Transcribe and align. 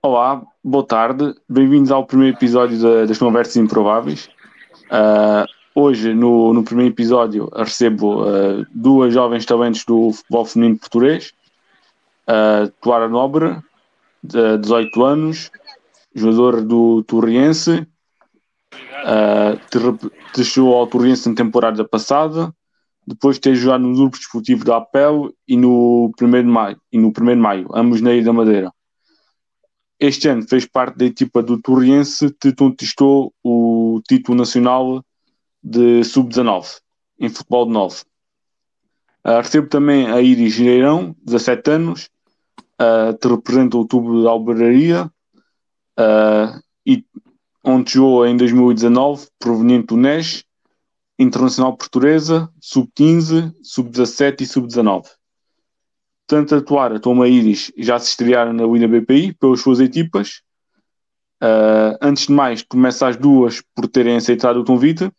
Olá, 0.00 0.40
boa 0.62 0.86
tarde, 0.86 1.34
bem-vindos 1.48 1.90
ao 1.90 2.06
primeiro 2.06 2.36
episódio 2.36 2.80
da- 2.80 3.04
das 3.04 3.18
Conversas 3.18 3.56
Improváveis. 3.56 4.28
Ah, 4.88 5.44
hoje, 5.74 6.14
no, 6.14 6.52
no 6.52 6.62
primeiro 6.62 6.92
episódio, 6.94 7.50
recebo 7.52 8.22
ah, 8.22 8.64
duas 8.72 9.12
jovens 9.12 9.44
talentos 9.44 9.84
do 9.84 10.12
futebol 10.12 10.44
feminino 10.44 10.78
português. 10.78 11.32
Uh, 12.28 12.70
Tuara 12.82 13.08
Nobre, 13.08 13.58
de 14.22 14.58
18 14.58 15.02
anos, 15.02 15.50
jogador 16.14 16.60
do 16.62 17.02
Torriense, 17.04 17.86
uh, 19.02 20.10
deixou 20.36 20.74
ao 20.74 20.86
Torriense 20.86 21.26
na 21.26 21.34
temporada 21.34 21.88
passada, 21.88 22.54
depois 23.06 23.36
de 23.36 23.40
ter 23.40 23.54
jogado 23.54 23.80
no 23.80 23.96
grupo 23.96 24.18
desportivo 24.18 24.62
da 24.62 24.76
APEL 24.76 25.32
e 25.48 25.56
no 25.56 26.12
1 26.20 26.30
de 26.30 26.42
maio, 26.42 26.76
e 26.92 26.98
no 26.98 27.10
1 27.10 27.12
de 27.12 27.34
maio, 27.36 27.66
ambos 27.72 28.02
na 28.02 28.12
Ilha 28.12 28.26
da 28.26 28.32
Madeira. 28.34 28.72
Este 30.00 30.28
ano 30.28 30.46
fez 30.46 30.64
parte 30.64 30.96
da 30.96 31.06
equipa 31.06 31.42
do 31.42 31.60
Torriense 31.60 32.32
que 32.40 32.54
conquistou 32.54 33.34
o 33.42 34.00
título 34.08 34.38
nacional 34.38 35.04
de 35.62 36.04
sub-19 36.04 36.80
em 37.18 37.28
futebol 37.28 37.66
de 37.66 37.72
9. 37.72 38.02
Uh, 39.24 39.40
recebo 39.42 39.68
também 39.68 40.06
a 40.06 40.22
Iris 40.22 40.54
Gireirão, 40.54 41.16
17 41.24 41.70
anos, 41.72 42.08
uh, 42.80 43.18
que 43.18 43.26
representa 43.26 43.76
o 43.76 43.84
tubo 43.84 44.20
de 44.20 44.28
Alberaria, 44.28 45.10
uh, 45.98 46.62
e 46.86 47.04
onde 47.64 47.94
jogou 47.94 48.24
em 48.24 48.36
2019, 48.36 49.26
proveniente 49.36 49.88
do 49.88 49.96
NES, 49.96 50.44
Internacional 51.18 51.76
Portuguesa, 51.76 52.48
sub-15, 52.60 53.52
sub-17 53.62 54.42
e 54.42 54.46
sub-19 54.46 55.17
tanto 56.28 56.54
a 56.54 56.60
Tuara 56.62 57.00
como 57.00 57.22
a 57.22 57.28
Iris 57.28 57.72
já 57.76 57.98
se 57.98 58.10
estrearam 58.10 58.52
na 58.52 58.66
Wina 58.66 58.86
BPI 58.86 59.32
pelas 59.32 59.60
suas 59.60 59.80
equipas. 59.80 60.42
Uh, 61.42 61.96
antes 62.02 62.26
de 62.26 62.32
mais, 62.32 62.62
começo 62.62 63.04
às 63.04 63.16
duas 63.16 63.62
por 63.74 63.88
terem 63.88 64.16
aceitado 64.16 64.60
o 64.60 64.64
convite. 64.64 65.10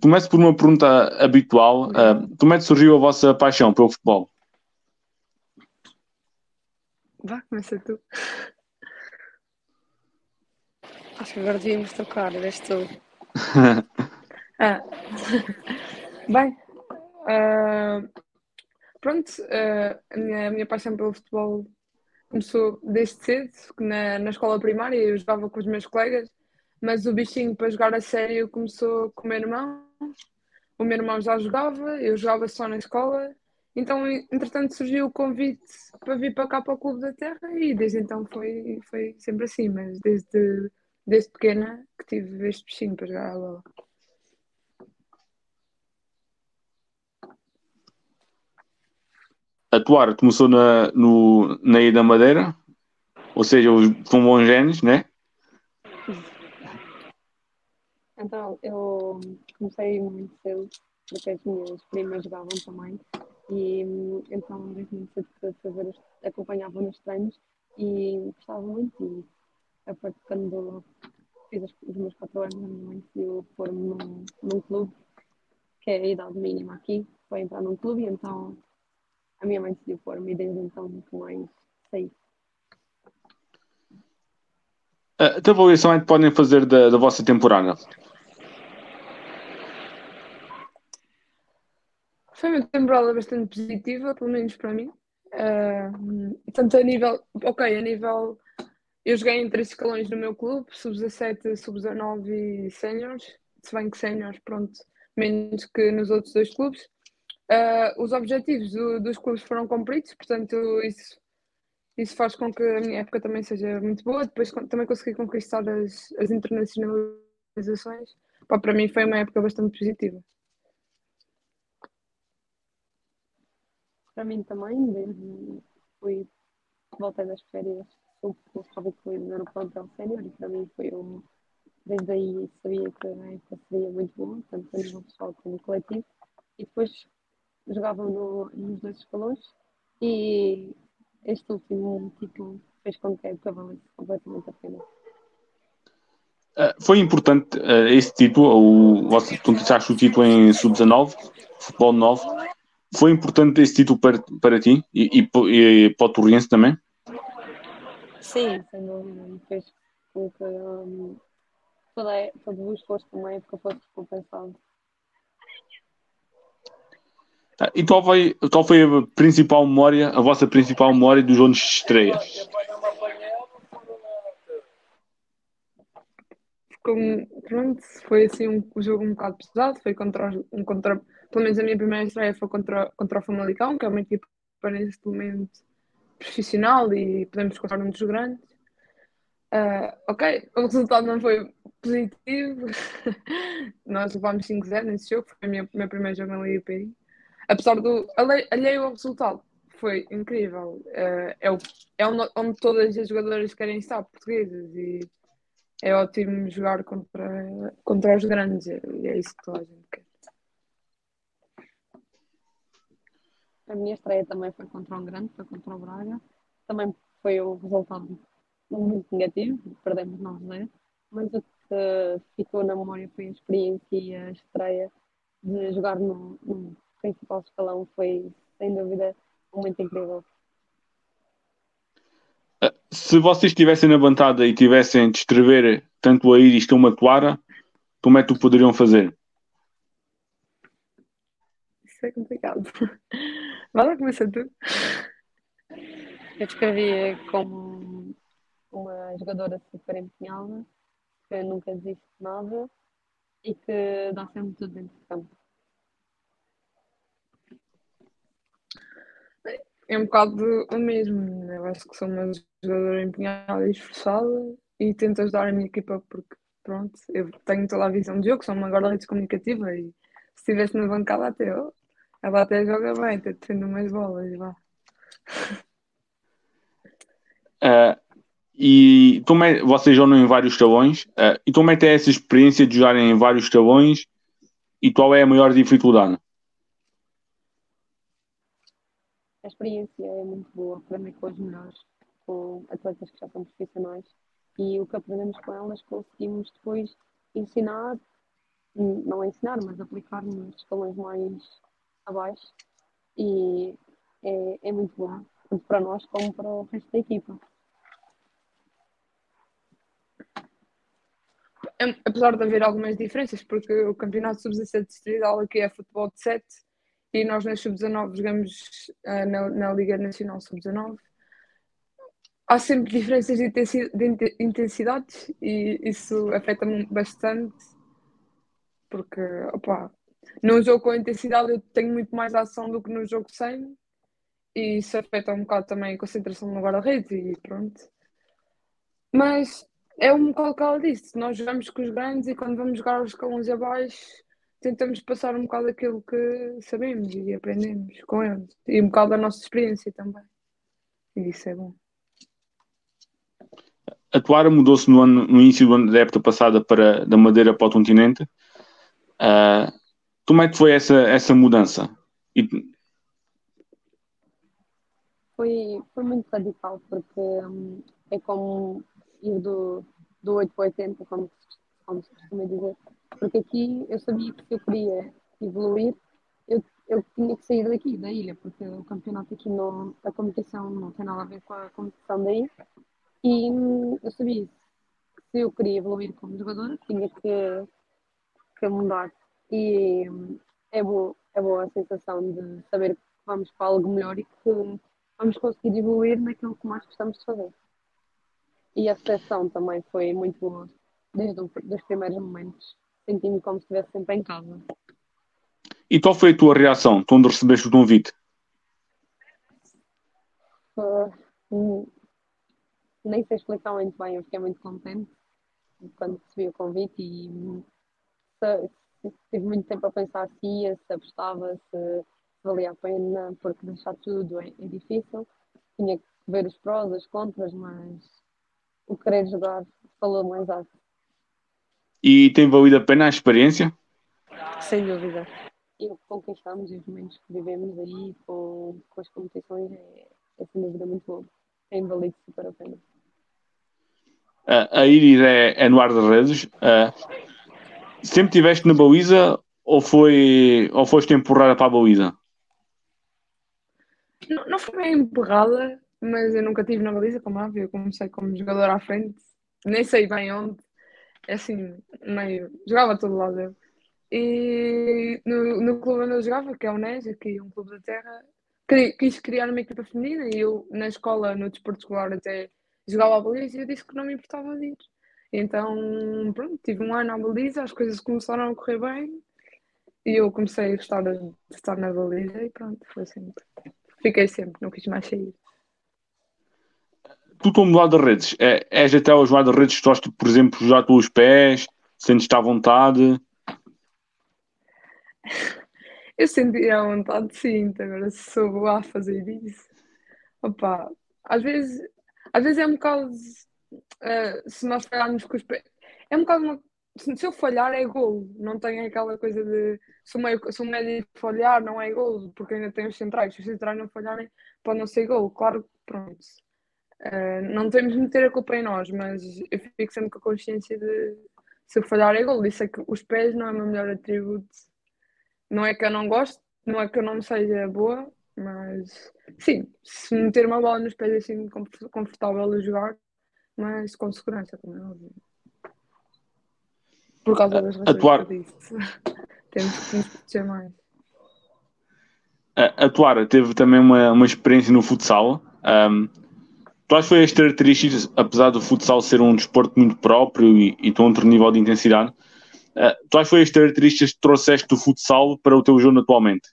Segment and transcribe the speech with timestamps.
[0.00, 1.90] Começo por uma pergunta habitual.
[1.90, 4.30] Uh, como é que surgiu a vossa paixão pelo futebol?
[7.22, 8.00] Vá, começa tu.
[11.18, 12.88] Acho que agora devíamos tocar, deste tu.
[14.58, 14.80] ah.
[16.28, 16.56] Bem,
[17.28, 18.08] uh,
[19.00, 21.66] pronto, uh, a, minha, a minha paixão pelo futebol
[22.30, 26.30] começou desde cedo, na, na escola primária eu jogava com os meus colegas,
[26.80, 29.84] mas o bichinho para jogar a sério começou com o meu irmão.
[30.78, 33.32] O meu irmão já jogava, eu jogava só na escola,
[33.76, 35.62] então entretanto surgiu o convite
[36.00, 39.44] para vir para cá para o Clube da Terra e desde então foi, foi sempre
[39.44, 40.70] assim, mas desde,
[41.06, 43.62] desde pequena que tive este bichinho para jogar a bola.
[49.84, 52.56] Atuar começou na, no, na Ilha Madeira,
[53.34, 53.68] ou seja,
[54.10, 55.04] com bons genes, né?
[58.16, 59.20] Então, eu
[59.58, 60.68] comecei muito cedo,
[61.10, 62.98] porque as minhas primas jogavam também,
[63.50, 63.82] e
[64.30, 65.94] então desde muito cedo fazer,
[66.24, 67.38] acompanhava nos treinos
[67.76, 69.24] e gostava muito.
[69.86, 70.82] E a parte quando
[71.50, 74.92] fiz os meus 4 anos, a minha mãe decidiu pôr-me num, num clube,
[75.82, 78.56] que é a idade mínima aqui, foi entrar num clube, e então
[79.40, 81.48] a minha mãe decidiu pôr-me e desde então nunca mais
[81.90, 82.10] saí.
[85.20, 87.76] Uh, que avaliação é que podem fazer da, da vossa temporada?
[92.32, 94.90] Foi uma temporada bastante positiva, pelo menos para mim.
[95.32, 98.38] Uh, tanto a nível, ok, a nível.
[99.04, 103.24] Eu joguei em três escalões no meu clube, sub-17, sub-19 e séniores.
[103.62, 104.72] Se bem que séniores, pronto,
[105.16, 106.88] menos que nos outros dois clubes.
[107.50, 111.20] Uh, os objetivos do, dos clubes foram cumpridos, portanto, isso,
[111.96, 114.24] isso faz com que a minha época também seja muito boa.
[114.24, 118.14] Depois também consegui conquistar as, as internacionalizações.
[118.48, 120.22] Pá, para mim foi uma época bastante positiva.
[124.14, 125.62] Para mim também, desde
[126.00, 126.28] fui,
[126.98, 127.86] voltei das férias,
[128.20, 131.22] soube que o Fábio Clube era o plantel sénior e para mim foi um.
[131.84, 136.04] Desde aí sabia que a época seria muito boa, tanto a nível pessoal como coletivo.
[136.58, 136.90] E depois
[137.68, 139.38] jogavam no, nos dois escalões
[140.00, 140.74] e
[141.24, 144.78] este último título fez com que a época valesse completamente a pena.
[146.56, 151.14] Uh, foi importante uh, esse título, o conquistaste o título em sub-19,
[151.58, 152.22] futebol 9.
[152.96, 156.78] Foi importante esse título para, para ti e, e, e para o Torriense também?
[158.20, 159.40] Sim, sem dúvida.
[159.48, 159.64] Fez
[160.12, 161.16] com que um,
[161.94, 164.54] todo, o esforço da época fosse recompensado.
[167.60, 171.58] Ah, e qual foi, qual foi a principal memória, a vossa principal memória dos anos
[171.58, 172.18] de estreia?
[176.82, 181.00] Como, pronto, foi assim um, um, jogo um bocado pesado, foi contra, um contra,
[181.30, 184.26] pelo menos a minha primeira estreia foi contra, contra o Famalicão, que é uma equipa
[184.64, 185.50] neste momento
[186.18, 188.44] profissional e podemos contar um dos grandes.
[189.52, 192.66] Uh, ok, o resultado não foi positivo,
[193.86, 196.60] nós levámos 5-0 nesse jogo, foi o meu, primeiro jogo na Liga
[197.48, 199.42] apesar do alheio ao resultado,
[199.78, 200.82] foi incrível.
[200.86, 201.58] Uh, é, o,
[201.98, 205.00] é onde todas as jogadoras querem estar, portuguesas, e
[205.82, 210.04] é ótimo jogar contra, contra os grandes, e é isso que toda a gente quer.
[213.68, 216.20] A minha estreia também foi contra um grande, foi contra o Braga.
[216.66, 218.18] Também foi o resultado
[218.70, 220.68] muito negativo, perdemos 9-0,
[221.10, 224.92] mas o que ficou na memória foi a experiência e a estreia
[225.42, 229.14] de jogar no, no principal escalão foi, sem dúvida,
[229.52, 230.24] um momento incrível.
[232.90, 237.38] Se vocês estivessem na bancada e tivessem de escrever tanto a Iris como a Clara,
[238.02, 239.14] como é que o poderiam fazer?
[241.84, 242.62] Isso é complicado.
[243.74, 244.50] Vai lá começar tu.
[246.40, 248.16] Eu descrevi como
[248.72, 250.64] uma jogadora super empenhada,
[251.28, 252.70] que nunca desiste de nada
[253.44, 255.43] e que dá sempre tudo dentro de campo.
[259.88, 261.20] É um bocado o mesmo.
[261.20, 261.58] né?
[261.58, 262.30] Eu acho que sou uma
[262.62, 267.84] jogadora empenhada e esforçada e tento ajudar a minha equipa porque, pronto, eu tenho toda
[267.84, 269.92] a visão de jogo, sou uma guarda-redes comunicativa e
[270.34, 271.72] se estivesse na bancada até eu,
[272.22, 274.56] ela até joga bem, até defende umas bolas, vá.
[277.62, 278.00] Uh,
[278.54, 282.76] e como é, vocês jogam em vários estalões, uh, e como é essa experiência de
[282.76, 284.06] jogarem em vários estalões
[284.80, 286.18] e qual é a maior dificuldade?
[289.44, 291.78] A experiência é muito boa, aprender com os melhores,
[292.24, 294.06] com atletas que já são profissionais
[294.58, 296.96] e o que aprendemos com elas conseguimos depois
[297.34, 297.98] ensinar,
[298.74, 301.42] hum, não ensinar, mas aplicar nos escalões mais
[302.06, 302.54] abaixo
[303.18, 303.78] e
[304.22, 307.38] é, é muito bom, tanto para nós como para o resto da equipa.
[312.06, 316.63] Apesar de haver algumas diferenças, porque o campeonato sub-17 distrital aqui é futebol de 7
[317.14, 320.96] e nós nas sub-19 jogamos ah, na, na Liga Nacional sub-19.
[322.48, 327.54] Há sempre diferenças de intensi- de inte- intensidades e isso afeta-me bastante,
[328.90, 329.22] porque,
[329.52, 329.92] opa,
[330.42, 333.76] num jogo com intensidade eu tenho muito mais ação do que no jogo sem
[334.56, 337.80] e isso afeta um bocado também a concentração no guarda-redes e pronto.
[339.12, 339.64] Mas
[340.00, 343.00] é um bocado que ela disse, nós jogamos com os grandes e quando vamos jogar
[343.00, 344.23] os escalões abaixo
[344.64, 349.18] tentamos passar um bocado aquilo que sabemos e aprendemos com eles e um bocado da
[349.18, 350.24] nossa experiência também.
[351.14, 351.74] E isso é bom.
[354.10, 357.54] A Clara mudou-se no, ano- no início do ano da época passada para, da Madeira
[357.54, 358.22] para o continente.
[359.20, 359.70] Uh,
[360.26, 361.94] como é que foi essa, essa mudança?
[362.34, 362.48] E,
[365.36, 368.82] Foi, foi muito radical, porque hum, é como
[369.20, 369.84] ir do,
[370.22, 371.30] do 8 para o 80, como,
[371.84, 372.76] como se costuma dizer.
[373.18, 375.94] Porque aqui eu sabia que se eu queria evoluir,
[376.48, 380.70] eu, eu tinha que sair daqui, da ilha, porque o campeonato aqui, não, a competição
[380.70, 382.50] não tem nada a ver com a competição daí.
[383.22, 387.66] E hum, eu sabia que se eu queria evoluir como jogadora, tinha que,
[388.58, 389.12] que mudar.
[389.50, 390.38] E hum,
[390.70, 394.80] é, boa, é boa a sensação de saber que vamos para algo melhor e que
[395.18, 397.52] vamos conseguir evoluir naquilo que mais gostamos de fazer.
[398.76, 400.68] E a recepção também foi muito boa,
[401.14, 402.76] desde os primeiros momentos.
[403.06, 404.60] Senti-me como se estivesse sempre em casa.
[405.90, 408.12] e qual foi a tua reação quando recebeste o convite?
[411.50, 411.86] Hum,
[413.04, 415.10] nem sei explicar muito bem, eu fiquei muito contente
[415.96, 417.62] quando recebi o convite e hum,
[418.42, 418.70] se-
[419.02, 422.04] se- tive muito tempo a pensar se ia, se apostava, se
[422.42, 425.26] valia a pena, porque deixar tudo é, é difícil.
[425.76, 428.22] Tinha que ver os prós, as contras, mas
[428.86, 429.64] o querer jogar
[430.00, 430.70] falou mais alto,
[432.06, 433.72] E tem valido a pena a experiência?
[434.60, 435.26] sem dúvida.
[435.80, 440.06] E o que conquistamos e os momentos que vivemos aí com, com as competições é,
[440.38, 441.24] é sem dúvida muito bom.
[441.70, 442.76] Tem valido super a pena.
[444.46, 446.44] Uh, a Iris é, é no Guarda-Redes.
[446.44, 446.92] Uh,
[448.02, 452.14] sempre estiveste na Baliza ou, foi, ou foste empurrada para a Baliza?
[454.28, 457.62] Não, não foi bem empurrada, mas eu nunca estive na baliza, como é óbvio.
[457.62, 459.16] Eu comecei como jogador à frente,
[459.64, 460.58] nem sei bem onde.
[461.28, 462.50] É assim, meio.
[462.66, 463.56] Jogava todo lado eu.
[464.10, 467.80] E no, no clube onde eu jogava, que é o NES, aqui um clube da
[467.80, 468.24] terra,
[468.98, 472.50] quis criar uma equipa feminina e eu, na escola, no desporto escolar, até
[472.86, 474.76] jogava a baliza e eu disse que não me importava de ir.
[475.32, 479.20] Então, pronto, tive um ano à baliza, as coisas começaram a correr bem
[480.06, 483.44] e eu comecei a gostar de de estar na baliza e pronto, foi sempre.
[484.00, 485.34] Fiquei sempre, não quis mais sair.
[487.44, 491.10] Tu, como guarda-redes, é, és até aos guarda-redes que gostas, por exemplo, de jogar pelos
[491.10, 491.66] pés,
[491.98, 493.20] sentes-te à vontade?
[496.16, 499.68] Eu senti à vontade, sim, agora sou boa a fazer isso.
[500.40, 500.90] Opa,
[501.24, 501.86] às vezes,
[502.32, 503.10] às vezes é um bocado,
[504.00, 505.62] eh, se nós falharmos com os pés,
[506.08, 506.62] é um bocado uma-
[506.96, 511.06] se eu falhar é golo, não tem aquela coisa de se o meio, se médio
[511.14, 514.30] falhar não é golo, porque ainda tem os centrais, se os centrais não falharem
[514.62, 516.16] pode não ser golo, claro pronto.
[517.00, 520.22] Eh, não temos de meter a culpa em nós, mas eu fico sempre com a
[520.22, 521.16] consciência de
[521.66, 523.88] se eu falhar é golo, isso é que os pés não é o meu melhor
[523.88, 524.46] atributo.
[525.50, 529.66] Não é que eu não gosto, não é que eu não seja boa, Mas sim,
[529.82, 531.48] se meter uma bola nos pés assim
[531.90, 532.96] confortável a jogar,
[533.56, 535.10] mas com segurança, como é óbvio.
[537.24, 538.26] Por causa das razões Atuar...
[538.26, 538.74] que eu disse.
[539.50, 540.72] Temos que nos proteger mais.
[542.56, 545.42] A, a Tuara teve também uma, uma experiência no futsal.
[545.64, 546.08] Um,
[546.88, 551.02] quais foram as características, apesar do futsal ser um desporto muito próprio e, e de
[551.02, 552.12] outro nível de intensidade,
[553.10, 556.48] quais foram as características que trouxeste do futsal para o teu jogo atualmente?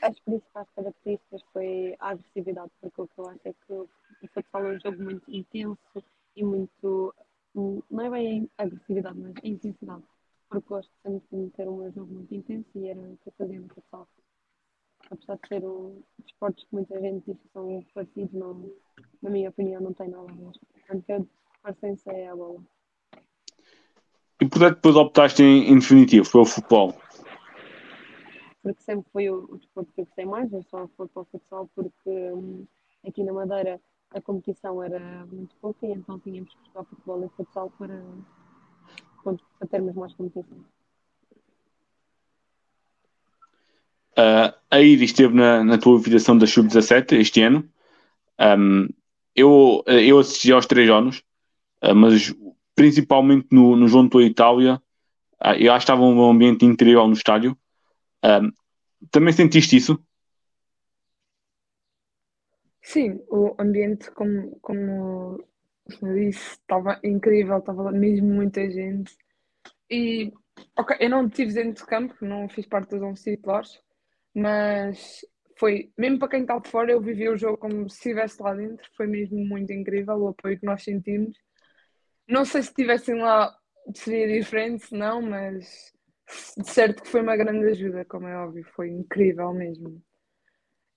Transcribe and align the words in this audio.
As 0.00 0.18
principais 0.20 0.66
características 0.76 1.42
foi 1.52 1.96
a 1.98 2.10
agressividade, 2.10 2.70
porque 2.80 3.20
eu 3.20 3.28
acho 3.28 3.40
é 3.44 3.52
que 3.52 3.72
o 3.72 3.88
futsal 4.32 4.66
é 4.66 4.76
um 4.76 4.80
jogo 4.80 5.02
muito 5.02 5.30
intenso 5.30 6.04
e 6.36 6.44
muito. 6.44 7.14
Não 7.54 8.00
é 8.00 8.10
bem 8.10 8.50
agressividade, 8.56 9.18
mas 9.18 9.34
intensidade. 9.42 10.04
Porque 10.48 10.68
gosto 10.68 10.90
sempre 11.02 11.26
de 11.32 11.50
ter 11.50 11.68
um 11.68 11.92
jogo 11.92 12.14
muito 12.14 12.32
intenso 12.32 12.68
e 12.76 12.88
era 12.88 13.00
o 13.00 13.18
que 13.22 13.28
eu 13.28 13.32
fazia 13.36 13.60
no 13.60 13.68
futsal. 13.68 14.08
Apesar 15.10 15.36
de 15.36 15.48
ser 15.48 15.64
um 15.64 16.02
desportos 16.18 16.64
que 16.64 16.74
muita 16.74 17.00
gente 17.00 17.24
diz 17.26 17.38
que 17.38 17.48
são 17.52 17.84
parecidos, 17.94 18.32
não, 18.32 18.70
na 19.22 19.30
minha 19.30 19.48
opinião, 19.48 19.80
não 19.80 19.92
tem 19.92 20.08
nada 20.08 20.30
a 20.30 20.34
ver. 20.34 20.52
Portanto, 20.86 21.28
a 21.64 21.70
diferença 21.70 22.12
é 22.12 22.28
a 22.28 22.36
bola. 22.36 22.62
E 24.40 24.46
portanto 24.46 24.76
depois 24.76 24.96
optaste 24.96 25.42
em, 25.42 25.70
em 25.70 25.78
definitivo, 25.78 26.40
o 26.40 26.44
futebol? 26.44 26.94
Porque 28.62 28.82
sempre 28.82 29.10
foi 29.12 29.30
o, 29.30 29.44
o 29.50 29.58
desporto 29.58 29.92
que 29.92 30.00
eu 30.00 30.04
gostei 30.04 30.24
mais, 30.24 30.52
eu 30.52 30.62
só 30.64 30.86
fui 30.96 31.08
para 31.08 31.22
o 31.22 31.24
futsal 31.24 31.68
porque 31.74 32.10
hum, 32.32 32.66
aqui 33.06 33.24
na 33.24 33.32
Madeira 33.32 33.80
a 34.10 34.20
competição 34.20 34.82
era 34.82 35.26
muito 35.26 35.54
pouca 35.56 35.86
e 35.86 35.92
então 35.92 36.18
tínhamos 36.20 36.52
que 36.54 36.66
jogar 36.66 36.84
futebol 36.84 37.24
e 37.24 37.28
futsal 37.36 37.70
para, 37.78 38.02
para 39.24 39.68
termos 39.68 39.94
mais 39.94 40.14
competição. 40.14 40.64
Uh, 44.18 44.52
a 44.68 44.80
Iris 44.80 45.10
esteve 45.10 45.32
na, 45.32 45.62
na 45.62 45.78
tua 45.78 46.02
federação 46.02 46.36
da 46.36 46.44
Sub-17 46.44 47.12
este 47.12 47.40
ano. 47.40 47.70
Um, 48.40 48.88
eu, 49.32 49.84
eu 49.86 50.18
assisti 50.18 50.50
aos 50.50 50.66
três 50.66 50.90
anos, 50.90 51.22
uh, 51.84 51.94
mas 51.94 52.34
principalmente 52.74 53.46
no, 53.52 53.76
no 53.76 54.08
da 54.08 54.22
Itália, 54.22 54.82
uh, 55.40 55.54
eu 55.56 55.72
acho 55.72 55.86
que 55.86 55.92
estava 55.92 56.02
um 56.02 56.28
ambiente 56.28 56.64
incrível 56.64 57.06
no 57.06 57.12
estádio. 57.12 57.56
Um, 58.24 58.50
também 59.12 59.32
sentiste 59.32 59.76
isso? 59.76 59.96
Sim, 62.82 63.20
o 63.28 63.54
ambiente, 63.56 64.10
como, 64.10 64.58
como 64.60 65.44
eu 66.02 66.14
disse, 66.14 66.54
estava 66.54 66.98
incrível, 67.04 67.58
estava 67.58 67.92
mesmo 67.92 68.26
muita 68.26 68.68
gente. 68.68 69.16
E, 69.88 70.32
ok, 70.76 70.96
eu 70.98 71.08
não 71.08 71.26
estive 71.28 71.52
dentro 71.52 71.84
de 71.84 71.86
campo, 71.88 72.14
não 72.20 72.48
fiz 72.48 72.66
parte 72.66 72.90
dos 72.90 73.02
11 73.02 73.22
titulares, 73.22 73.80
mas 74.34 75.24
foi, 75.58 75.92
mesmo 75.98 76.18
para 76.18 76.28
quem 76.28 76.42
está 76.42 76.58
de 76.58 76.68
fora, 76.70 76.92
eu 76.92 77.00
vivi 77.00 77.28
o 77.28 77.36
jogo 77.36 77.58
como 77.58 77.88
se 77.90 77.96
estivesse 77.96 78.42
lá 78.42 78.54
dentro, 78.54 78.88
foi 78.96 79.06
mesmo 79.06 79.38
muito 79.44 79.72
incrível 79.72 80.16
o 80.16 80.28
apoio 80.28 80.58
que 80.58 80.66
nós 80.66 80.82
sentimos. 80.82 81.36
Não 82.28 82.44
sei 82.44 82.62
se 82.62 82.68
estivessem 82.68 83.16
lá 83.16 83.56
seria 83.94 84.40
diferente, 84.40 84.92
não, 84.94 85.22
mas 85.22 85.92
de 86.56 86.70
certo 86.70 87.02
que 87.02 87.08
foi 87.08 87.22
uma 87.22 87.36
grande 87.36 87.66
ajuda, 87.68 88.04
como 88.04 88.28
é 88.28 88.36
óbvio, 88.36 88.64
foi 88.74 88.90
incrível 88.90 89.52
mesmo. 89.52 90.02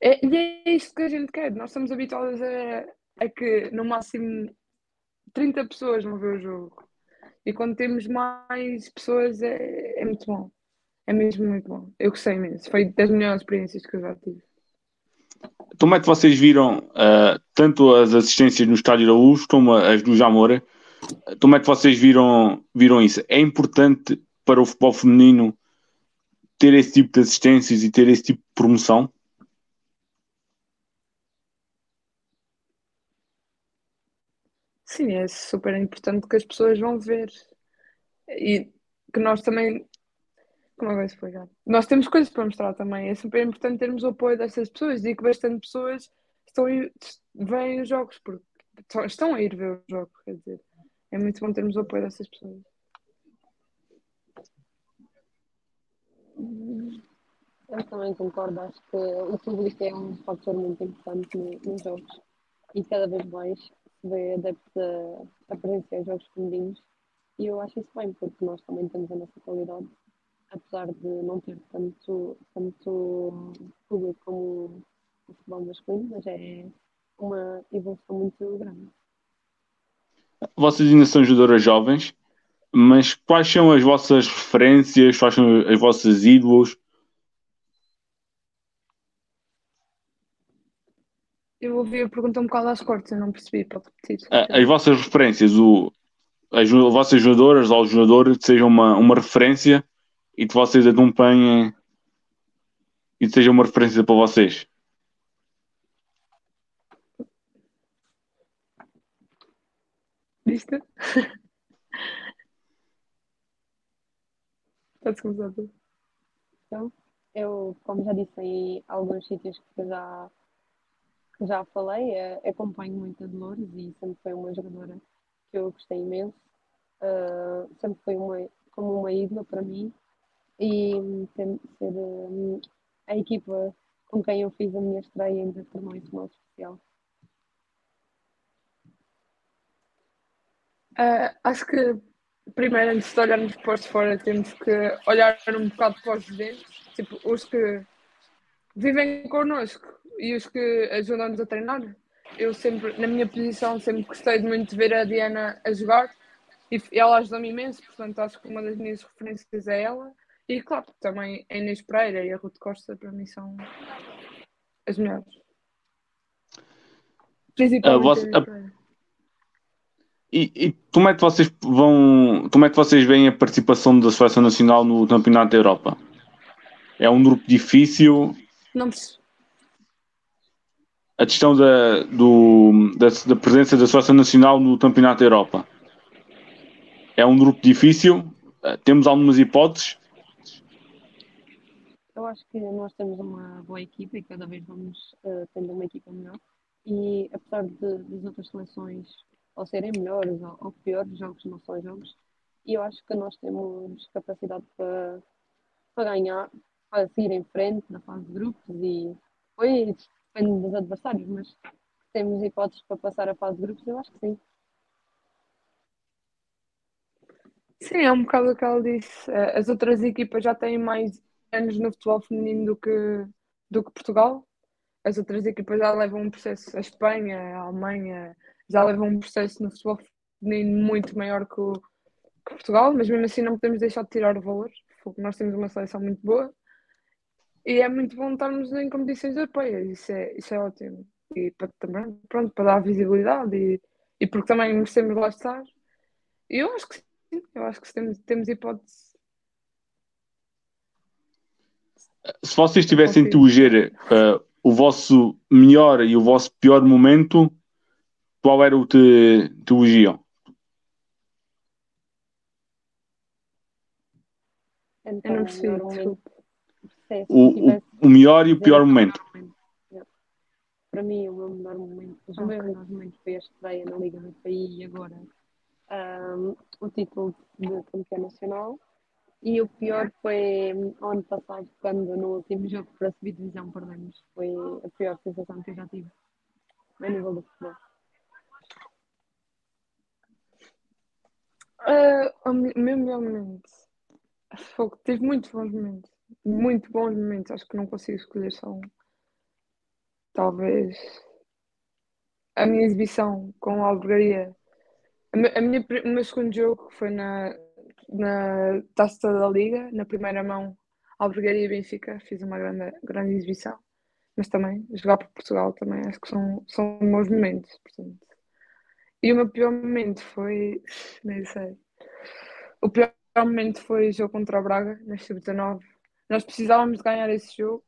É, 0.02 0.26
e 0.26 0.36
é 0.66 0.70
isto 0.76 0.96
que 0.96 1.04
a 1.04 1.10
gente 1.10 1.32
quer, 1.32 1.52
nós 1.52 1.70
estamos 1.70 1.92
habituados 1.92 2.42
a, 2.42 2.86
a 3.20 3.30
que 3.30 3.70
no 3.72 3.86
máximo 3.86 4.54
30 5.34 5.66
pessoas 5.68 6.04
vão 6.04 6.18
ver 6.18 6.38
o 6.38 6.42
jogo. 6.42 6.90
E 7.46 7.54
quando 7.54 7.76
temos 7.76 8.08
mais 8.08 8.90
pessoas 8.90 9.42
é, 9.42 10.02
é 10.02 10.06
muito 10.06 10.26
bom. 10.26 10.52
É 11.12 11.13
mesmo 11.13 11.46
muito 11.46 11.68
bom. 11.68 11.91
Eu 12.00 12.10
gostei 12.10 12.36
imenso. 12.36 12.72
Foi 12.72 12.86
das 12.86 13.10
melhores 13.10 13.41
experiências 13.41 13.86
que 13.86 13.98
eu 13.98 14.00
já 14.00 14.15
tive. 14.15 14.41
Como 15.77 15.94
é 15.94 16.00
que 16.00 16.06
vocês 16.06 16.39
viram 16.39 16.77
uh, 16.77 17.38
tanto 17.53 17.94
as 17.94 18.13
assistências 18.13 18.65
no 18.65 18.75
Estádio 18.75 19.08
da 19.08 19.12
Luz 19.12 19.46
como 19.46 19.74
as 19.74 20.01
do 20.01 20.15
Jamora? 20.15 20.63
Como 21.41 21.53
é 21.53 21.60
que 21.60 21.68
vocês 21.68 22.00
viram, 22.00 22.63
viram 22.74 23.01
isso? 23.01 23.22
É 23.27 23.38
importante 23.38 24.24
para 24.46 24.62
o 24.62 24.65
futebol 24.65 24.94
feminino 24.94 25.58
ter 26.58 26.74
esse 26.75 26.94
tipo 26.94 27.12
de 27.12 27.20
assistências 27.20 27.84
e 27.84 27.91
ter 27.91 28.08
esse 28.08 28.24
tipo 28.24 28.39
de 28.39 28.53
promoção? 28.56 29.12
Sim, 34.86 35.12
é 35.15 35.27
super 35.27 35.75
importante 35.75 36.25
que 36.25 36.38
as 36.38 36.46
pessoas 36.46 36.80
vão 36.80 36.98
ver. 36.98 37.30
E 38.30 38.72
que 39.13 39.20
nós 39.20 39.41
também 39.41 39.86
Nós 41.66 41.86
temos 41.86 42.08
coisas 42.08 42.30
para 42.30 42.46
mostrar 42.46 42.74
também. 42.74 43.10
É 43.10 43.16
super 43.16 43.46
importante 43.46 43.80
termos 43.80 44.04
o 44.04 44.08
apoio 44.08 44.38
dessas 44.38 44.70
pessoas 44.70 45.04
e 45.06 45.16
que 45.16 45.24
bastante 45.24 45.62
pessoas 45.62 46.12
estão 46.48 46.66
veem 47.36 47.82
os 47.82 47.90
jogos, 47.90 48.20
porque 48.20 48.44
estão 49.06 49.34
a 49.34 49.42
ir 49.42 49.56
ver 49.56 49.72
os 49.72 49.84
jogos, 49.90 50.14
quer 50.24 50.36
dizer. 50.36 50.62
É 51.12 51.18
muito 51.18 51.40
bom 51.40 51.54
termos 51.54 51.76
o 51.76 51.82
apoio 51.82 52.04
dessas 52.04 52.28
pessoas. 52.28 52.62
Eu 57.70 57.84
também 57.86 58.14
concordo, 58.14 58.60
acho 58.60 58.82
que 58.90 58.98
o 58.98 59.38
público 59.38 59.84
é 59.84 59.96
um 59.96 60.18
fator 60.18 60.54
muito 60.54 60.84
importante 60.84 61.38
nos 61.66 61.82
jogos 61.82 62.22
e 62.76 62.84
cada 62.84 63.08
vez 63.08 63.26
mais 63.26 63.60
se 63.60 64.10
vê 64.10 64.34
adeptos 64.34 64.78
a, 64.78 65.54
a 65.54 65.58
presenciar 65.58 66.04
jogos 66.04 66.28
femininos 66.34 66.84
e 67.40 67.46
eu 67.46 67.62
acho 67.62 67.80
isso 67.80 67.90
bem, 67.96 68.12
porque 68.14 68.44
nós 68.44 68.62
também 68.64 68.90
temos 68.90 69.10
a 69.12 69.16
nossa 69.16 69.40
qualidade 69.40 69.88
apesar 70.51 70.88
de 70.88 71.08
não 71.08 71.39
ter 71.39 71.58
tanto, 71.72 72.38
tanto 72.53 73.53
público 73.88 74.20
como 74.25 74.84
o 75.27 75.34
futebol 75.34 75.65
masculino, 75.65 76.10
mas 76.12 76.27
é 76.27 76.65
uma 77.17 77.62
evolução 77.72 78.20
muito 78.20 78.58
grande. 78.58 78.89
Vocês 80.55 80.89
ainda 80.89 81.05
são 81.05 81.24
jogadoras 81.24 81.63
jovens, 81.63 82.13
mas 82.72 83.13
quais 83.13 83.48
são 83.48 83.72
as 83.72 83.81
vossas 83.81 84.27
referências, 84.27 85.17
quais 85.17 85.36
são 85.36 85.62
as 85.62 85.79
vossas 85.79 86.25
ídolos? 86.25 86.77
Eu 91.62 91.77
ouvi 91.77 92.01
a 92.01 92.10
pergunta 92.10 92.39
um 92.39 92.48
bocado 92.48 92.70
às 92.70 92.81
cortes, 92.81 93.12
eu 93.12 93.20
não 93.20 93.31
percebi, 93.31 93.63
pode 93.65 93.86
repetir. 93.86 94.27
As 94.31 94.65
vossas 94.65 95.00
referências, 95.00 95.53
o, 95.53 95.93
as 96.51 96.70
vossas 96.70 97.22
jogadoras 97.22 97.70
ou 97.70 97.86
jogador 97.86 98.36
sejam 98.41 98.67
uma, 98.67 98.98
uma 98.98 99.13
referência 99.13 99.86
e 100.38 100.48
que 100.48 100.54
vocês 100.54 100.88
acompanhem 100.88 101.74
e 103.20 103.30
seja 103.30 103.52
uma 103.52 103.64
referência 103.64 104.04
para 104.04 104.16
vocês? 104.16 104.68
Viste? 110.46 110.82
Podes 115.02 115.22
começar 115.22 115.52
tu. 115.52 115.70
Então, 116.66 116.92
eu, 117.36 117.78
como 117.84 118.04
já 118.04 118.14
disse 118.14 118.42
em 118.42 118.84
alguns 118.88 119.28
sítios 119.28 119.62
que 119.76 119.86
já, 119.86 120.32
que 121.38 121.46
já 121.46 121.64
falei, 121.66 122.12
é, 122.12 122.50
acompanho 122.50 122.94
muito 122.94 123.24
a 123.24 123.28
Dolores 123.28 123.70
e 123.74 123.94
sempre 124.00 124.18
foi 124.24 124.34
uma 124.34 124.54
jogadora 124.54 125.00
que 125.52 125.58
eu 125.58 125.72
gostei 125.72 126.00
imenso. 126.00 126.36
Uh, 127.02 127.74
sempre 127.80 128.00
foi 128.04 128.16
uma, 128.16 128.48
como 128.72 129.00
uma 129.00 129.12
ídola 129.12 129.44
para 129.44 129.62
mim 129.62 129.92
e 130.62 131.27
tem 131.36 131.60
ser 131.80 131.86
um, 131.86 132.62
a 133.08 133.18
equipa 133.18 133.75
com 134.06 134.22
quem 134.22 134.44
eu 134.44 134.51
fiz 134.51 134.75
a 134.75 134.80
minha 134.80 135.00
estreia 135.00 135.44
ainda 135.44 135.65
tornou 135.72 135.96
isso 135.96 136.15
mais 136.15 136.30
especial. 136.30 136.80
Uh, 141.00 141.34
acho 141.44 141.65
que 141.65 142.00
primeiro 142.53 142.91
antes 142.91 143.12
de 143.12 143.20
olharmos 143.20 143.56
para 143.56 143.77
fora 143.77 144.18
temos 144.20 144.53
que 144.53 144.72
olhar 145.08 145.38
um 145.58 145.70
bocado 145.70 145.96
para 146.03 146.18
os 146.18 146.27
dentro, 146.27 146.65
tipo 146.96 147.20
os 147.24 147.44
que 147.46 147.82
vivem 148.75 149.27
connosco 149.30 149.88
e 150.20 150.36
os 150.36 150.48
que 150.48 150.89
ajudam-nos 150.91 151.39
a 151.39 151.46
treinar. 151.46 151.82
Eu 152.38 152.53
sempre, 152.53 152.98
na 153.00 153.08
minha 153.08 153.27
posição, 153.27 153.80
sempre 153.80 154.03
gostei 154.03 154.39
muito 154.39 154.70
de 154.70 154.77
ver 154.77 154.94
a 154.94 155.06
Diana 155.06 155.60
a 155.65 155.74
jogar 155.74 156.13
e 156.72 156.80
ela 156.91 157.18
ajuda-me 157.18 157.50
imenso, 157.50 157.84
portanto 157.84 158.20
acho 158.20 158.39
que 158.39 158.48
uma 158.48 158.62
das 158.62 158.77
minhas 158.77 159.01
referências 159.01 159.68
é 159.68 159.82
ela. 159.82 160.13
E 160.51 160.62
claro, 160.62 160.86
também 161.00 161.46
a 161.50 161.58
Inês 161.58 161.81
Pereira 161.81 162.25
e 162.25 162.34
a 162.34 162.36
Ruth 162.36 162.58
Costa 162.60 162.98
para 162.98 163.10
mim 163.10 163.25
são 163.25 163.55
as 164.86 164.98
melhores. 164.98 165.34
Principalmente 167.55 168.03
vossa, 168.03 168.29
a... 168.34 168.72
E, 170.34 170.51
e, 170.53 170.72
como 170.91 171.08
é 171.08 171.13
que 171.13 171.22
vocês 171.22 171.50
vão. 171.62 172.50
Como 172.51 172.65
é 172.65 172.70
que 172.70 172.75
vocês 172.75 173.05
veem 173.05 173.29
a 173.29 173.31
participação 173.31 173.98
da 173.98 174.12
Seleção 174.12 174.43
Nacional 174.43 174.84
no 174.84 175.08
Campeonato 175.08 175.51
da 175.51 175.58
Europa? 175.58 175.98
É 177.00 177.10
um 177.10 177.24
grupo 177.24 177.48
difícil? 177.48 178.36
Não 178.75 178.89
percebi. 178.89 179.22
A 181.17 181.25
questão 181.25 181.55
da, 181.55 182.03
do, 182.03 182.93
da, 182.98 183.08
da 183.08 183.36
presença 183.38 183.77
da 183.77 183.88
Seleção 183.88 184.15
Nacional 184.15 184.60
no 184.60 184.77
Campeonato 184.77 185.20
da 185.20 185.25
Europa. 185.25 185.65
É 187.15 187.25
um 187.25 187.38
grupo 187.38 187.62
difícil, 187.62 188.34
eh, 188.63 188.77
temos 188.84 189.08
algumas 189.08 189.39
hipóteses. 189.39 190.00
Eu 192.15 192.25
acho 192.25 192.46
que 192.48 192.60
nós 192.60 192.94
temos 192.94 193.20
uma 193.20 193.63
boa 193.63 193.82
equipa 193.82 194.18
e 194.18 194.24
cada 194.24 194.46
vez 194.46 194.65
vamos 194.65 195.15
uh, 195.24 195.48
tendo 195.53 195.72
uma 195.72 195.86
equipa 195.86 196.12
melhor. 196.12 196.38
E 196.86 197.30
apesar 197.34 197.63
de, 197.63 197.98
das 198.03 198.25
outras 198.25 198.50
seleções 198.50 199.08
ou 199.56 199.65
serem 199.65 199.91
melhores 199.96 200.41
ou, 200.41 200.58
ou 200.60 200.72
piores, 200.72 201.18
jogos 201.18 201.44
não 201.46 201.60
são 201.62 201.82
jogos, 201.82 202.18
eu 202.65 202.82
acho 202.82 203.03
que 203.06 203.15
nós 203.15 203.36
temos 203.38 204.10
capacidade 204.13 204.65
para, 204.75 205.22
para 205.96 206.12
ganhar, 206.12 206.50
para 206.89 207.08
seguir 207.10 207.32
em 207.32 207.44
frente 207.46 207.86
na 207.89 208.00
fase 208.01 208.25
de 208.25 208.34
grupos 208.34 208.75
e 208.82 209.15
foi 209.56 209.96
depende 210.34 210.62
dos 210.62 210.75
adversários, 210.75 211.27
mas 211.27 211.58
temos 212.13 212.44
hipóteses 212.44 212.84
para 212.88 212.98
passar 212.98 213.30
a 213.30 213.36
fase 213.36 213.58
de 213.58 213.63
grupos, 213.63 213.88
eu 213.88 213.98
acho 213.98 214.12
que 214.13 214.20
sim. 214.20 214.39
Sim, 217.82 217.98
é 217.98 218.12
um 218.12 218.24
bocado 218.24 218.51
o 218.51 218.56
que 218.56 218.63
ela 218.63 218.82
disse. 218.82 219.30
Eh, 219.32 219.58
as 219.58 219.68
outras 219.68 220.03
equipas 220.03 220.44
já 220.44 220.53
têm 220.53 220.77
mais 220.77 221.22
anos 221.51 221.77
no 221.77 221.91
futebol 221.91 222.22
feminino 222.22 222.65
do 222.65 222.75
que, 222.75 223.25
do 223.70 223.84
que 223.84 223.91
Portugal. 223.91 224.48
As 225.03 225.17
outras 225.17 225.46
equipas 225.46 225.79
já 225.79 225.91
levam 225.93 226.22
um 226.22 226.29
processo, 226.29 226.77
a 226.77 226.79
Espanha, 226.79 227.39
a 227.55 227.62
Alemanha, 227.62 228.36
já 228.70 228.84
levam 228.84 229.08
um 229.08 229.20
processo 229.20 229.63
no 229.63 229.72
futebol 229.72 230.00
feminino 230.39 230.86
muito 230.86 231.17
maior 231.17 231.46
que, 231.48 231.60
o, 231.60 231.74
que 231.74 232.53
Portugal, 232.53 232.93
mas 232.93 233.10
mesmo 233.10 233.25
assim 233.25 233.41
não 233.41 233.53
podemos 233.58 233.79
deixar 233.79 234.03
de 234.03 234.10
tirar 234.10 234.39
valor, 234.39 234.72
porque 235.03 235.22
nós 235.22 235.36
temos 235.38 235.55
uma 235.55 235.70
seleção 235.70 236.00
muito 236.00 236.22
boa 236.24 236.53
e 237.65 237.79
é 237.79 237.88
muito 237.88 238.15
bom 238.15 238.34
estarmos 238.34 238.72
em 238.74 238.89
competições 238.89 239.36
europeias, 239.36 239.88
isso 239.88 240.12
é, 240.12 240.34
isso 240.36 240.53
é 240.53 240.60
ótimo. 240.60 241.08
E 241.36 241.51
para, 241.51 241.70
também, 241.79 242.13
pronto, 242.27 242.53
para 242.53 242.65
dar 242.65 242.79
visibilidade 242.81 243.55
e, 243.55 243.81
e 244.20 244.27
porque 244.27 244.48
também 244.48 244.74
merecemos 244.74 245.15
lá 245.15 245.29
estar. 245.29 245.63
E 246.50 246.58
eu 246.58 246.74
acho 246.74 246.88
que 246.89 246.96
sim, 246.96 247.41
eu 247.53 247.63
acho 247.65 247.81
que 247.81 247.93
temos, 247.93 248.17
temos 248.20 248.48
hipótese. 248.48 249.11
Se 252.44 252.56
vocês 252.56 252.86
tivessem 252.86 253.28
de 253.28 253.36
eleger 253.36 253.94
uh, 253.94 254.44
o 254.62 254.72
vosso 254.72 255.36
melhor 255.50 256.01
e 256.01 256.16
o 256.16 256.22
vosso 256.22 256.51
pior 256.60 256.82
momento, 256.84 257.51
qual 258.42 258.63
era 258.63 258.78
o 258.78 258.86
que 258.86 259.50
te 259.66 259.74
elegiam? 259.74 260.20
Então, 265.06 265.32
Eu 265.32 265.38
não 265.38 265.46
percebi, 265.46 265.86
desculpa. 265.88 266.32
O, 267.28 267.72
o, 267.72 267.84
o 268.01 268.10
melhor 268.10 268.48
e 268.48 268.54
o 268.54 268.60
pior 268.60 268.86
momento. 268.86 269.20
Para 270.92 271.04
mim, 271.04 271.28
o 271.30 271.34
meu 271.34 271.50
melhor 271.50 271.78
momento, 271.78 272.18
os 272.28 272.38
Ok. 272.38 272.48
meus 272.48 272.66
melhores 272.66 272.90
momentos 272.90 273.20
foi 273.24 273.36
a 273.36 273.40
estreia 273.40 273.86
na 273.86 273.98
Liga 273.98 274.20
do 274.20 274.34
País 274.44 274.78
e 274.78 274.84
agora 274.84 275.22
ahm, 275.90 276.54
o 276.82 276.90
título 276.90 277.34
de 277.58 277.68
campeão 277.84 278.22
nacional. 278.24 278.80
E 279.44 279.60
o 279.60 279.68
pior 279.68 280.12
foi 280.22 280.72
ano 281.02 281.24
passado, 281.24 281.68
quando 281.82 282.16
no 282.16 282.36
último 282.36 282.68
jogo 282.68 282.92
para 282.98 283.08
a 283.08 283.12
subdivisão 283.14 283.72
perdemos. 283.72 284.24
Foi 284.36 284.48
a 284.84 284.90
pior 284.98 285.18
sensação 285.24 285.64
que 285.64 285.72
eu 285.72 285.76
já 285.76 285.88
tive 285.88 286.12
a 287.02 287.10
nível 287.10 287.34
do 287.36 287.42
futebol. 287.42 287.76
Ah, 291.80 292.34
o 292.46 292.54
me- 292.54 292.74
o 292.76 292.80
meu 292.80 292.98
melhor 292.98 293.22
momento. 293.22 293.70
Fogo, 294.76 295.00
tive 295.04 295.26
muitos 295.26 295.50
bons 295.52 295.72
momentos. 295.72 296.12
Muito 296.46 296.92
bons 296.92 297.16
momentos. 297.16 297.52
Acho 297.52 297.68
que 297.68 297.78
não 297.78 297.88
consigo 297.88 298.18
escolher 298.18 298.52
só 298.52 298.70
um. 298.70 298.82
Talvez 300.34 300.98
a 302.56 302.66
minha 302.66 302.86
exibição 302.86 303.54
com 303.60 303.84
a 303.84 303.88
Albergaria. 303.88 304.56
A 305.34 305.38
mi- 305.38 305.51
a 305.56 305.62
minha, 305.62 305.86
o 306.06 306.08
meu 306.10 306.24
segundo 306.24 306.54
jogo 306.54 306.90
foi 306.92 307.10
na, 307.10 307.56
na 308.12 308.82
Taça 308.96 309.32
da 309.32 309.50
Liga, 309.50 309.90
na 309.92 310.06
primeira 310.06 310.44
mão, 310.44 310.78
Albergaria 311.20 311.66
e 311.66 311.70
Benfica. 311.70 312.20
Fiz 312.22 312.42
uma 312.42 312.58
grande, 312.58 312.92
grande 313.04 313.34
exibição. 313.34 313.78
Mas 314.36 314.48
também, 314.48 314.88
jogar 314.94 315.18
por 315.18 315.28
Portugal 315.30 315.74
também 315.74 316.02
acho 316.08 316.20
que 316.20 316.30
são, 316.30 316.64
são 316.68 317.00
bons 317.00 317.30
momentos. 317.30 317.80
Portanto. 317.84 318.28
E 319.24 319.32
o 319.32 319.36
meu 319.36 319.50
pior 319.50 319.72
momento 319.72 320.22
foi. 320.22 320.82
Nem 321.24 321.46
sei. 321.46 321.78
O 322.82 322.90
pior 322.90 323.14
momento 323.38 323.82
foi 323.82 324.10
o 324.10 324.14
jogo 324.14 324.32
contra 324.32 324.60
o 324.60 324.64
Braga, 324.64 325.00
na 325.06 325.18
Sub-19. 325.18 325.82
Nós 326.30 326.44
precisávamos 326.44 326.98
de 326.98 327.04
ganhar 327.04 327.30
esse 327.30 327.56
jogo 327.56 327.84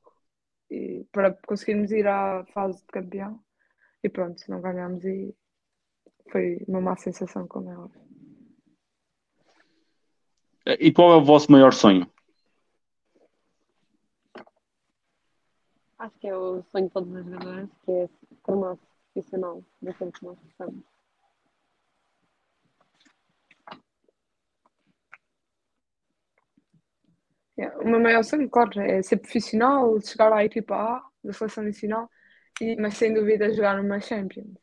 e, 0.69 1.05
para 1.11 1.33
conseguirmos 1.47 1.91
ir 1.91 2.07
à 2.07 2.45
fase 2.53 2.79
de 2.81 2.87
campeão. 2.87 3.39
E 4.03 4.09
pronto, 4.09 4.43
não 4.49 4.61
ganhámos 4.61 5.03
e 5.05 5.35
foi 6.31 6.59
uma 6.67 6.81
má 6.81 6.95
sensação, 6.97 7.47
como 7.47 7.71
é. 7.71 8.12
E 10.65 10.91
qual 10.91 11.13
é 11.13 11.15
o 11.17 11.23
vosso 11.23 11.51
maior 11.51 11.73
sonho? 11.73 12.09
Acho 15.97 16.19
que 16.19 16.27
é 16.27 16.35
o 16.35 16.61
sonho 16.71 16.87
de 16.87 16.93
todas 16.93 17.15
as 17.15 17.25
jogadoras, 17.25 17.69
que 17.85 17.91
é 17.91 18.09
tornar-se 18.45 18.85
profissional 19.13 19.63
daquilo 19.81 20.11
que 20.11 20.25
nós 20.25 20.37
gostamos. 20.39 20.83
Yeah, 27.57 27.77
O 27.79 27.87
meu 27.87 27.99
maior 27.99 28.23
sonho, 28.23 28.49
claro, 28.49 28.79
é 28.81 29.01
ser 29.03 29.17
profissional, 29.17 29.99
chegar 30.01 30.33
à 30.33 30.43
equipa 30.43 30.75
A 30.75 31.03
da 31.23 31.33
seleção 31.33 31.63
nacional, 31.63 32.09
e, 32.59 32.75
mas 32.77 32.95
sem 32.97 33.13
dúvida 33.13 33.53
jogar 33.53 33.77
numa 33.81 33.99
Champions. 33.99 34.57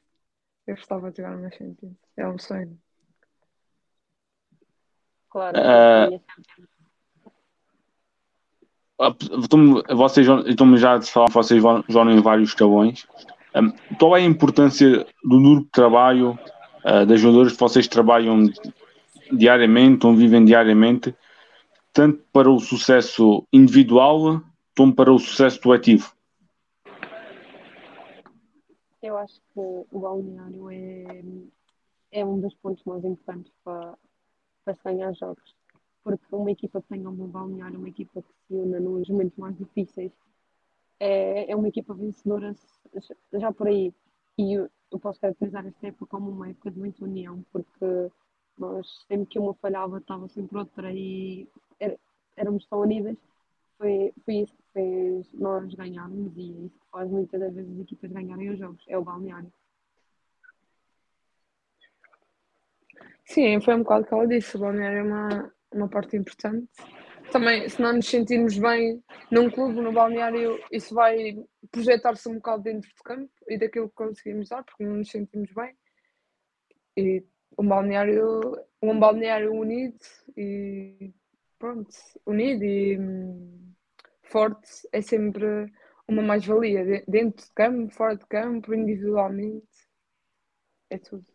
Eu 0.66 0.76
gostava 0.76 1.10
de 1.10 1.18
jogar 1.18 1.36
numa 1.36 1.50
Champions. 1.52 1.96
É 2.16 2.28
um 2.28 2.38
sonho. 2.38 2.78
Claro, 5.30 5.56
então, 9.30 9.82
Vocês 9.96 10.26
estão 10.46 10.76
já 10.76 10.96
a 10.96 11.02
falar, 11.02 11.30
vocês 11.30 11.62
vão- 11.62 11.82
em 12.10 12.20
vários 12.20 12.50
escalões. 12.50 13.06
Um, 13.56 13.72
qual 13.96 14.16
é 14.16 14.20
a 14.20 14.24
importância 14.24 15.06
do 15.24 15.40
duro 15.40 15.64
trabalho 15.72 16.38
uh, 16.84 17.06
das 17.06 17.18
jogadoras 17.20 17.52
que 17.54 17.60
vocês 17.60 17.88
trabalham 17.88 18.44
diariamente, 19.32 20.06
ou 20.06 20.14
vivem 20.14 20.44
diariamente, 20.44 21.14
tanto 21.92 22.22
para 22.32 22.50
o 22.50 22.60
sucesso 22.60 23.46
individual 23.52 24.42
como 24.76 24.94
para 24.94 25.12
o 25.12 25.18
sucesso 25.18 25.60
coletivo? 25.60 26.12
Eu 29.02 29.16
acho 29.16 29.40
que 29.54 29.58
o 29.58 29.86
balneário 29.92 30.70
é, 30.70 31.22
é 32.12 32.24
um 32.24 32.38
dos 32.38 32.54
pontos 32.56 32.84
mais 32.84 33.02
importantes 33.04 33.52
para, 33.64 33.94
para 34.64 34.75
se 34.75 34.85
ganhar 34.85 35.12
jogos. 35.14 35.55
Porque 36.03 36.25
uma 36.33 36.51
equipa 36.51 36.81
que 36.81 36.88
tenha 36.88 37.09
um 37.09 37.14
bom 37.14 37.29
balneário, 37.29 37.79
uma 37.79 37.88
equipa 37.88 38.23
que 38.23 38.33
se 38.46 38.55
una 38.55 38.81
nos 38.81 39.09
momentos 39.09 39.37
mais 39.38 39.57
difíceis, 39.57 40.12
é, 40.99 41.51
é 41.51 41.57
uma 41.57 41.68
equipa 41.68 41.94
vencedora 41.94 42.55
já 43.35 43.53
por 43.53 43.68
aí. 43.68 43.92
E 44.38 44.55
eu, 44.55 44.70
posso 45.01 45.20
caracterizar 45.20 45.66
esta 45.66 45.87
época 45.87 46.07
como 46.07 46.31
uma 46.31 46.49
época 46.49 46.70
de 46.70 46.79
muita 46.79 47.05
união, 47.05 47.44
porque 47.53 48.11
nós, 48.59 49.05
sempre 49.07 49.27
que 49.27 49.38
uma 49.38 49.55
falhava, 49.55 49.99
estava 49.99 50.29
sempre 50.29 50.59
outra 50.59 50.92
e 50.92 51.49
éramos 52.37 52.66
tão 52.66 52.81
unidas. 52.81 53.16
Foi, 53.79 54.12
foi 54.25 54.35
isso 54.35 54.55
que 54.55 54.62
fez 54.73 55.33
nós 55.33 55.73
ganharmos 55.75 56.37
e 56.37 56.53
é 56.53 56.66
isso 56.66 56.79
que 56.79 56.90
faz 56.90 57.11
muitas 57.11 57.40
das 57.40 57.55
vezes 57.55 57.73
as 57.73 57.81
equipas 57.81 58.12
ganharem 58.12 58.51
os 58.51 58.59
jogos, 58.59 58.85
é 58.88 58.99
o 58.99 59.05
balneário. 59.05 59.51
Sim, 63.32 63.60
foi 63.60 63.74
um 63.74 63.82
bocado 63.82 64.04
o 64.04 64.06
que 64.08 64.14
ela 64.14 64.26
disse. 64.26 64.56
O 64.56 64.60
balneário 64.60 64.98
é 64.98 65.02
uma, 65.02 65.52
uma 65.72 65.88
parte 65.88 66.16
importante. 66.16 66.68
Também, 67.30 67.68
se 67.68 67.80
não 67.80 67.92
nos 67.92 68.08
sentirmos 68.08 68.58
bem 68.58 69.02
num 69.30 69.48
clube, 69.48 69.80
no 69.80 69.92
balneário, 69.92 70.58
isso 70.72 70.94
vai 70.94 71.36
projetar-se 71.70 72.28
um 72.28 72.34
bocado 72.34 72.64
dentro 72.64 72.90
do 72.90 73.02
campo 73.04 73.30
e 73.48 73.56
daquilo 73.56 73.88
que 73.88 73.94
conseguimos 73.94 74.48
dar, 74.48 74.64
porque 74.64 74.84
não 74.84 74.96
nos 74.96 75.10
sentimos 75.10 75.50
bem. 75.52 75.76
E 76.96 77.24
um 77.56 77.66
balneário, 77.68 78.40
um 78.82 78.98
balneário 78.98 79.52
unido 79.54 79.98
e 80.36 81.12
pronto, 81.58 81.90
unido 82.26 82.64
e 82.64 82.98
hum, 82.98 83.72
forte 84.24 84.68
é 84.92 85.00
sempre 85.00 85.72
uma 86.08 86.22
mais-valia. 86.22 86.84
De- 86.84 87.04
Dentro 87.06 87.46
de 87.46 87.52
campo, 87.52 87.92
fora 87.94 88.16
de 88.16 88.26
campo, 88.26 88.74
individualmente, 88.74 89.68
é 90.90 90.98
tudo. 90.98 91.29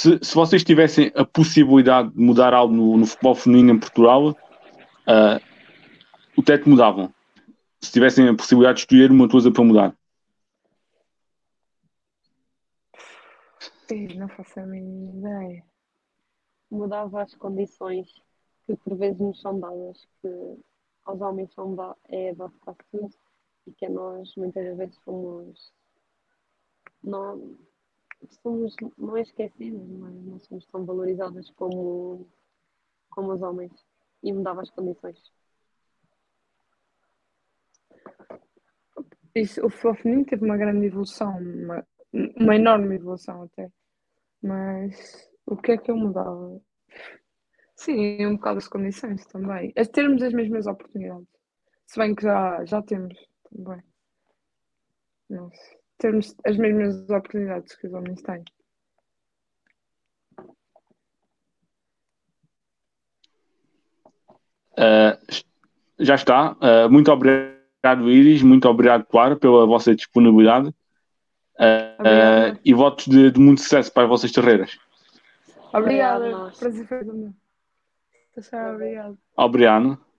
Se, 0.00 0.18
se 0.22 0.34
vocês 0.34 0.64
tivessem 0.64 1.12
a 1.14 1.26
possibilidade 1.26 2.08
de 2.08 2.18
mudar 2.18 2.54
algo 2.54 2.72
no, 2.72 2.96
no 2.96 3.06
futebol 3.06 3.34
feminino 3.34 3.72
em 3.72 3.78
Portugal, 3.78 4.30
uh, 4.30 5.38
o 6.34 6.42
que 6.42 6.66
mudavam? 6.66 7.12
Se 7.82 7.92
tivessem 7.92 8.26
a 8.26 8.34
possibilidade 8.34 8.76
de 8.76 8.80
escolher 8.80 9.10
uma 9.10 9.28
coisa 9.28 9.52
para 9.52 9.62
mudar. 9.62 9.94
Ih, 13.90 14.14
Não 14.14 14.26
faço 14.30 14.60
a 14.60 14.64
mínima 14.64 15.18
ideia. 15.18 15.64
Mudava 16.70 17.20
as 17.20 17.34
condições 17.34 18.08
que 18.66 18.76
por 18.76 18.96
vezes 18.96 19.20
nos 19.20 19.38
são 19.38 19.60
dadas, 19.60 20.08
que 20.22 20.56
aos 21.04 21.20
homens 21.20 21.52
são 21.52 21.74
da, 21.74 21.94
é 22.08 22.34
dado 22.34 22.54
quase 22.60 22.78
tudo 22.90 23.14
e 23.66 23.72
que 23.72 23.84
a 23.84 23.90
nós 23.90 24.34
muitas 24.34 24.78
vezes 24.78 24.96
fomos 25.04 25.74
não, 27.04 27.54
somos 28.42 28.74
não 28.98 29.16
é 29.16 29.22
esquecidas, 29.22 29.88
mas 29.88 30.14
não 30.14 30.38
somos 30.40 30.66
tão 30.66 30.84
valorizadas 30.84 31.50
como, 31.50 32.26
como 33.10 33.32
os 33.32 33.42
homens 33.42 33.72
e 34.22 34.32
mudava 34.32 34.62
as 34.62 34.70
condições. 34.70 35.32
Isso, 39.34 39.64
o 39.64 39.70
futebol 39.70 39.94
feminino 39.94 40.26
teve 40.26 40.44
uma 40.44 40.56
grande 40.56 40.86
evolução, 40.86 41.38
uma, 41.38 41.86
uma 42.36 42.56
enorme 42.56 42.96
evolução 42.96 43.44
até. 43.44 43.70
Mas 44.42 45.30
o 45.46 45.56
que 45.56 45.72
é 45.72 45.78
que 45.78 45.90
eu 45.90 45.96
mudava? 45.96 46.60
Sim, 47.76 48.26
um 48.26 48.36
bocado 48.36 48.58
as 48.58 48.68
condições 48.68 49.24
também. 49.26 49.72
É 49.76 49.84
termos 49.84 50.22
as 50.22 50.32
mesmas 50.32 50.66
oportunidades. 50.66 51.28
Se 51.86 51.98
bem 51.98 52.14
que 52.14 52.22
já, 52.22 52.64
já 52.64 52.82
temos 52.82 53.14
também. 53.50 53.82
Mas 55.28 55.79
termos 56.00 56.34
as 56.44 56.56
mesmas 56.56 57.08
oportunidades 57.08 57.76
que 57.76 57.86
os 57.86 57.92
homens 57.92 58.20
têm. 58.22 58.42
Uh, 64.72 65.44
já 65.98 66.14
está. 66.14 66.52
Uh, 66.52 66.90
muito 66.90 67.12
obrigado, 67.12 68.10
Iris. 68.10 68.42
Muito 68.42 68.68
obrigado, 68.68 69.04
claro, 69.04 69.36
pela 69.36 69.66
vossa 69.66 69.94
disponibilidade. 69.94 70.68
Uh, 71.58 72.56
e 72.64 72.72
votos 72.72 73.06
de, 73.06 73.30
de, 73.30 73.38
muito 73.38 73.60
sucesso 73.60 73.92
para 73.92 74.04
as 74.04 74.08
vossas 74.08 74.32
carreiras. 74.32 74.78
Obrigada. 75.74 76.50
Prazer 76.58 76.86
foi 76.88 77.04
do 77.04 77.12
meu. 77.12 77.34
Obrigado. 78.72 79.18
Obrigado. 79.36 80.09